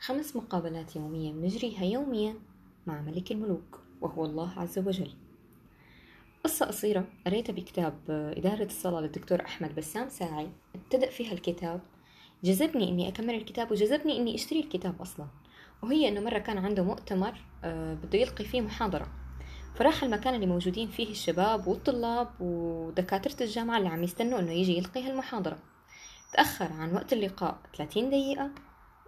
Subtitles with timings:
[0.00, 2.34] خمس مقابلات يومية بنجريها يوميا
[2.86, 5.10] مع ملك الملوك وهو الله عز وجل.
[6.44, 10.48] قصة قصيرة قريتها بكتاب إدارة الصلاة للدكتور أحمد بسام ساعي.
[10.74, 11.80] ابتدأ فيها الكتاب.
[12.44, 15.26] جذبني إني أكمل الكتاب وجذبني إني أشتري الكتاب أصلا.
[15.82, 19.06] وهي إنه مرة كان عنده مؤتمر آه، بده يلقي فيه محاضرة.
[19.74, 25.02] فراح المكان اللي موجودين فيه الشباب والطلاب ودكاترة الجامعة اللي عم يستنوا إنه يجي يلقي
[25.02, 25.58] هالمحاضرة.
[26.32, 28.50] تأخر عن وقت اللقاء 30 دقيقة.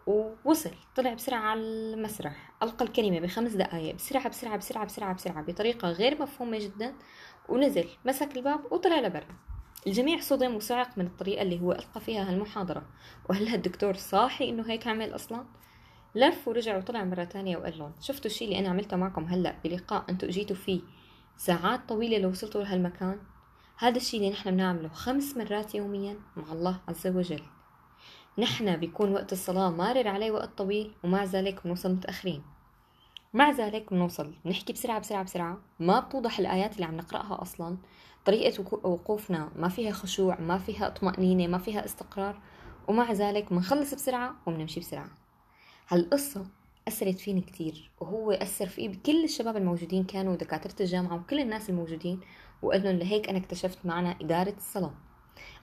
[0.07, 5.91] ووصل طلع بسرعة على المسرح ألقى الكلمة بخمس دقايق بسرعة بسرعة بسرعة بسرعة بسرعة بطريقة
[5.91, 6.95] غير مفهومة جدا
[7.49, 9.37] ونزل مسك الباب وطلع لبرا.
[9.87, 12.83] الجميع صدم وصعق من الطريقة اللي هو ألقى فيها هالمحاضرة.
[13.31, 15.45] وهل هالدكتور صاحي إنه هيك عمل أصلا؟
[16.15, 20.05] لف ورجع وطلع مرة تانية وقال لهم شفتوا الشي اللي أنا عملته معكم هلأ بلقاء
[20.09, 20.81] أنتوا أجيتوا فيه
[21.37, 23.21] ساعات طويلة لوصلتوا لهالمكان؟
[23.79, 27.43] هذا الشي اللي نحن بنعمله خمس مرات يوميا مع الله عز وجل.
[28.39, 32.43] نحن بيكون وقت الصلاة مارر عليه وقت طويل ومع ذلك بنوصل متأخرين.
[33.35, 37.77] مع ذلك بنوصل بنحكي بسرعة بسرعة بسرعة ما بتوضح الآيات اللي عم نقرأها أصلا.
[38.25, 42.41] طريقة وقوفنا ما فيها خشوع ما فيها طمأنينة ما فيها استقرار
[42.89, 45.09] ومع ذلك بنخلص بسرعة وبنمشي بسرعة.
[45.89, 46.47] هالقصة
[46.89, 52.21] أثرت فيني كتير وهو أثر فيه بكل الشباب الموجودين كانوا دكاترة الجامعة وكل الناس الموجودين
[52.63, 54.95] وقال لهم لهيك أنا اكتشفت معنا إدارة الصلاة.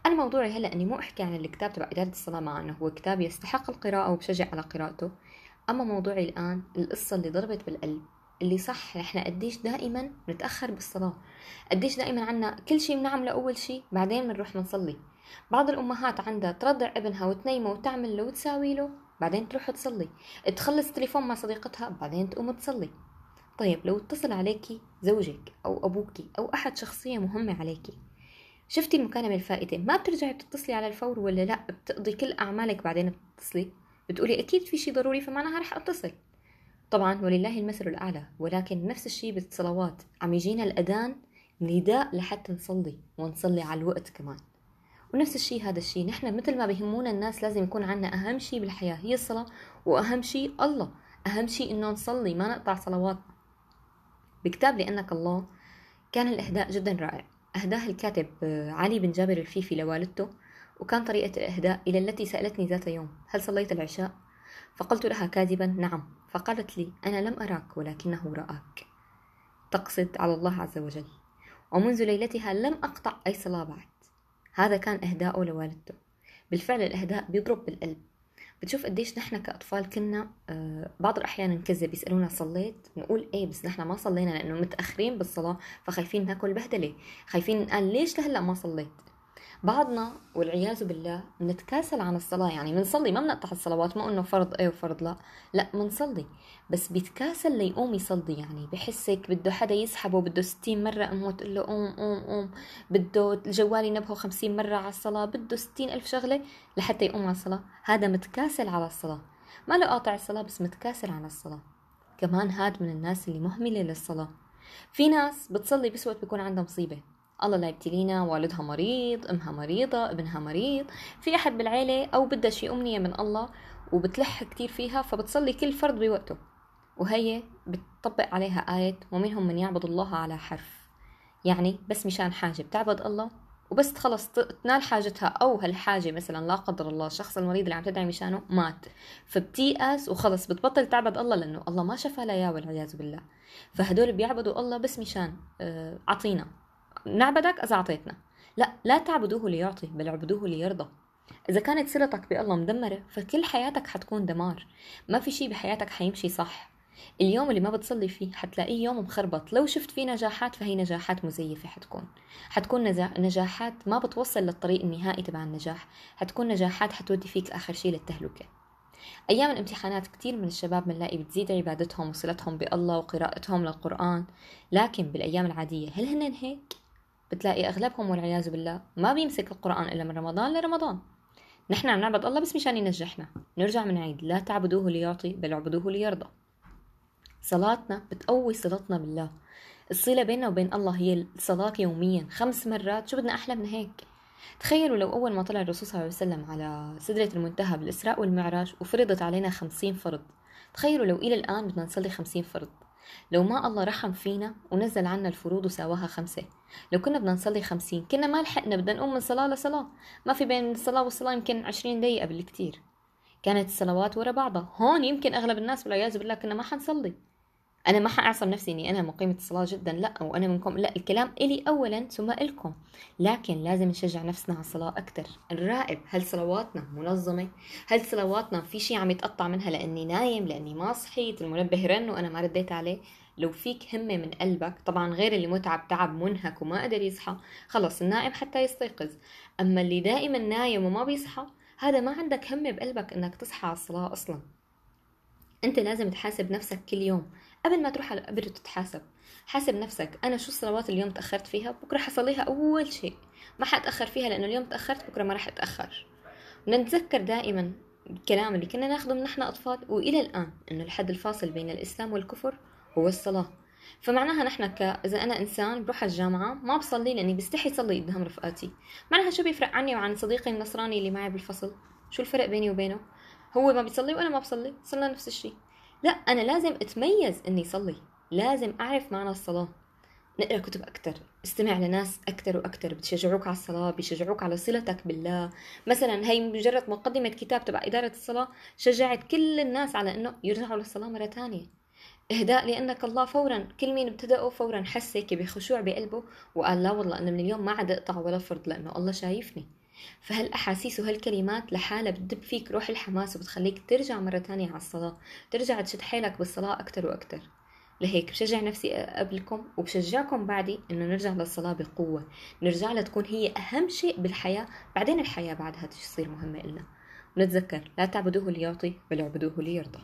[0.05, 3.21] أنا موضوعي هلا إني مو أحكي عن الكتاب تبع إدارة الصلاة مع إنه هو كتاب
[3.21, 5.11] يستحق القراءة وبشجع على قراءته.
[5.69, 8.01] أما موضوعي الآن القصة اللي ضربت بالقلب
[8.41, 11.13] اللي صح نحن قديش دائما نتأخر بالصلاة.
[11.71, 14.97] قديش دائما عنا كل شيء بنعمله أول شيء بعدين بنروح بنصلي
[15.51, 18.89] بعض الأمهات عندها ترضع ابنها وتنيمه وتعمل له وتساوي له
[19.21, 20.09] بعدين تروح تصلي.
[20.55, 22.89] تخلص تليفون مع صديقتها بعدين تقوم تصلي.
[23.57, 27.93] طيب لو اتصل عليكي زوجك أو أبوكي أو أحد شخصية مهمة عليكي
[28.69, 33.71] شفتي المكالمة الفائتة ما بترجعي بتتصلي على الفور ولا لا؟ بتقضي كل أعمالك بعدين بتتصلي؟
[34.09, 36.11] بتقولي أكيد في شي ضروري فمعناها رح أتصل.
[36.91, 40.03] طبعا ولله المثل الأعلى ولكن نفس الشي بالصلوات.
[40.21, 41.15] عم يجينا الأذان
[41.61, 44.37] نداء لحتى نصلي ونصلي على الوقت كمان.
[45.13, 48.95] ونفس الشيء هذا الشيء نحن مثل ما بهمونا الناس لازم يكون عنا أهم شيء بالحياة
[48.95, 49.45] هي الصلاة
[49.85, 50.91] وأهم شيء الله.
[51.27, 53.35] أهم شيء إنه نصلي ما نقطع صلواتنا
[54.45, 55.45] بكتاب لأنك الله
[56.11, 57.38] كان الإهداء جدا رائع.
[57.55, 60.29] أهداه الكاتب آه، علي بن جابر الفيفي لوالدته
[60.79, 64.11] وكان طريقة الإهداء إلى التي سألتني ذات يوم هل صليت العشاء؟
[64.75, 66.09] فقلت لها كاذبا نعم.
[66.29, 68.85] فقالت لي أنا لم أراك ولكنه رآك.
[69.71, 71.05] تقصد على الله عز وجل.
[71.71, 73.87] ومنذ ليلتها لم أقطع أي صلاة بعد
[74.53, 75.93] هذا كان إهداؤه لوالدته.
[76.51, 78.01] بالفعل الإهداء بيضرب بالقلب.
[78.61, 83.81] بتشوف قديش نحن كأطفال كنا آه، بعض الأحيان نكذب يسألونا صليت نقول إيه بس نحن
[83.81, 86.93] ما صلينا لأنه متأخرين بالصلاة فخايفين ناكل بهدلة
[87.27, 88.87] خايفين نقال ليش لهلأ ما صليت؟
[89.63, 92.51] بعضنا والعياذ بالله بنتكاسل عن الصلاة.
[92.51, 95.15] يعني بنصلي ما بنقطع الصلوات ما انه فرض إيه وفرض لا.
[95.53, 96.25] لا بنصلي.
[96.69, 98.33] بس بيتكاسل ليقوم يصلي.
[98.33, 102.51] يعني بحسك بده حدا يسحبه بده ستين مرة امه تقول له قوم قوم قوم.
[102.89, 106.41] بده الجوال ينبهه خمسين مرة على الصلاة بده ستين ألف شغلة
[106.77, 107.59] لحتى يقوم على الصلاة.
[107.83, 109.19] هذا متكاسل على الصلاة.
[109.67, 111.59] ما له قاطع الصلاة بس متكاسل عن الصلاة.
[112.17, 114.29] كمان هاد من الناس اللي مهملة للصلاة.
[114.91, 117.01] في ناس بتصلي بس وقت بيكون عندها مصيبة.
[117.43, 120.85] الله لا يبتلينا والدها مريض أمها مريضة ابنها مريض.
[121.21, 123.49] في أحد بالعيلة أو بدها شي أمنية من الله
[123.91, 126.37] وبتلح كتير فيها فبتصلي كل فرد بوقته.
[126.97, 130.79] وهي بتطبق عليها آية ومنهم من يعبد الله على حرف.
[131.45, 133.29] يعني بس مشان حاجة بتعبد الله
[133.71, 134.27] وبس تخلص
[134.63, 135.27] تنال حاجتها.
[135.27, 138.85] أو هالحاجة مثلا لا قدر الله الشخص المريض اللي عم تدعي مشانه مات
[139.25, 143.19] فبتيأس وخلص بتبطل تعبد الله لأنه الله ما شفى لها اياه والعياذ بالله.
[143.73, 146.47] فهدول بيعبدوا الله بس مشان آه، عطينا.
[147.05, 148.15] نعبدك إذا أعطيتنا.
[148.57, 150.87] لا لا تعبدوه ليعطي بل اعبدوه ليرضى.
[151.49, 154.67] إذا كانت صلتك بألله مدمرة فكل حياتك حتكون دمار.
[155.09, 156.69] ما في شي بحياتك حيمشي صح.
[157.21, 159.53] اليوم اللي ما بتصلي فيه حتلاقيه يوم مخربط.
[159.53, 162.07] لو شفت فيه نجاحات فهي نجاحات مزيفة حتكون.
[162.49, 162.83] حتكون
[163.19, 165.87] نجاحات ما بتوصل للطريق النهائي تبع النجاح.
[166.15, 168.45] حتكون نجاحات حتودي فيك آخر شي للتهلكة.
[169.29, 174.25] أيام الامتحانات كتير من الشباب بنلاقي بتزيد عبادتهم وصلتهم بألله وقراءتهم للقرآن.
[174.71, 176.73] لكن بالأيام العادية هل هن هيك؟
[177.31, 180.99] بتلاقي أغلبهم والعياذ بالله ما بيمسك القرآن إلا من رمضان لرمضان.
[181.69, 183.27] نحن عم نعبد الله بس مشان ينجحنا.
[183.57, 184.23] نرجع من عيد.
[184.23, 186.25] لا تعبدوه ليعطي بل اعبدوه ليرضى.
[187.41, 189.31] صلاتنا بتقوي صلتنا بالله.
[189.91, 193.07] الصلة بيننا وبين الله هي الصلاة يوميا خمس مرات.
[193.07, 194.03] شو بدنا أحلى من هيك؟
[194.59, 198.73] تخيلوا لو أول ما طلع الرسول صلى الله عليه وسلم على سدرة المنتهى بالإسراء والمعراج
[198.81, 200.21] وفرضت علينا خمسين فرض.
[200.73, 202.69] تخيلوا لو إلى الآن بدنا نصلي خمسين فرض.
[203.31, 206.43] لو ما الله رحم فينا ونزل عنا الفروض وساواها خمسة.
[206.91, 209.87] لو كنا بدنا نصلي خمسين كنا ما لحقنا بدنا نقوم من صلاة لصلاة.
[210.25, 212.81] ما في بين الصلاة والصلاة يمكن عشرين دقيقة بالكتير.
[213.43, 214.73] كانت الصلوات ورا بعضها.
[214.75, 217.28] هون يمكن أغلب الناس والعياذ بالله كنا ما حنصلي.
[217.87, 221.63] أنا ما حأعصب نفسي إني أنا مقيمة الصلاة جدا لا وأنا منكم لا الكلام إلي
[221.67, 222.73] أولا ثم إلكم.
[223.19, 227.47] لكن لازم نشجع نفسنا على الصلاة أكثر نراقب هل صلواتنا منظمة؟
[227.87, 232.29] هل صلواتنا في شيء عم يتقطع منها لأني نايم لأني ما صحيت؟ المنبه رن وأنا
[232.29, 232.97] ما رديت عليه.
[233.37, 237.35] لو فيك همة من قلبك طبعا غير اللي متعب تعب منهك وما قدر يصحى
[237.67, 239.09] خلص النائم حتى يستيقظ.
[239.59, 241.45] أما اللي دائما نايم وما بيصحى
[241.77, 244.58] هذا ما عندك همة بقلبك إنك تصحى على الصلاة أصلا.
[245.63, 247.31] أنت لازم تحاسب نفسك كل يوم.
[247.65, 249.01] قبل ما تروح على القبر تتحاسب
[249.45, 253.15] حاسب نفسك أنا شو الصلوات اليوم تأخرت فيها؟ بكرة حصليها أول شيء.
[253.59, 256.05] ما حأتأخر فيها لأنه اليوم تأخرت بكرة ما رح أتأخر.
[256.67, 257.71] نتذكر دائما
[258.09, 262.55] الكلام اللي كنا ناخذه من نحن أطفال وإلى الآن إنه الحد الفاصل بين الإسلام والكفر
[262.97, 263.49] هو الصلاة.
[264.01, 264.81] فمعناها نحن ك...
[264.81, 268.71] إذا أنا إنسان بروح على الجامعة ما بصلي لأني بستحي صلي قدام رفقاتي.
[269.11, 271.75] معناها شو بيفرق عني وعن صديقي النصراني اللي معي بالفصل؟
[272.11, 272.99] شو الفرق بيني وبينه؟
[273.57, 275.53] هو ما بيصلي وأنا ما بصلي صرنا نفس الشيء.
[276.03, 277.95] لا أنا لازم أتميز إني صلي.
[278.31, 279.67] لازم أعرف معنى الصلاة.
[280.39, 281.13] نقرأ كتب أكتر
[281.45, 285.49] استمع لناس أكتر وأكتر بتشجعوك على الصلاة بيشجعوك على صلتك بالله.
[285.87, 288.47] مثلا هي مجرد مقدمة كتاب تبع إدارة الصلاة
[288.77, 291.65] شجعت كل الناس على إنه يرجعوا للصلاة مرة تانية
[292.31, 296.23] إهداء لأنك الله فورا كل مين ابتدأوا فورا حس هيك بخشوع بقلبه
[296.55, 299.78] وقال لا والله أنا من اليوم ما عاد أقطع ولا فرض لأنه الله شايفني.
[300.21, 305.17] فهالأحاسيس وهالكلمات لحالها بتدب فيك روح الحماس وبتخليك ترجع مرة تانية على الصلاة
[305.51, 307.39] ترجع تشد حيلك بالصلاة أكتر وأكتر؟
[308.01, 312.27] لهيك بشجع نفسي قبلكم وبشجعكم بعدي إنه نرجع للصلاة بقوة
[312.61, 316.83] نرجع لها تكون هي أهم شيء بالحياة بعدين الحياة بعدها تصير مهمة إلنا.
[317.37, 319.99] ونتذكر لا تعبدوه ليعطي بل اعبدوه ليرضى.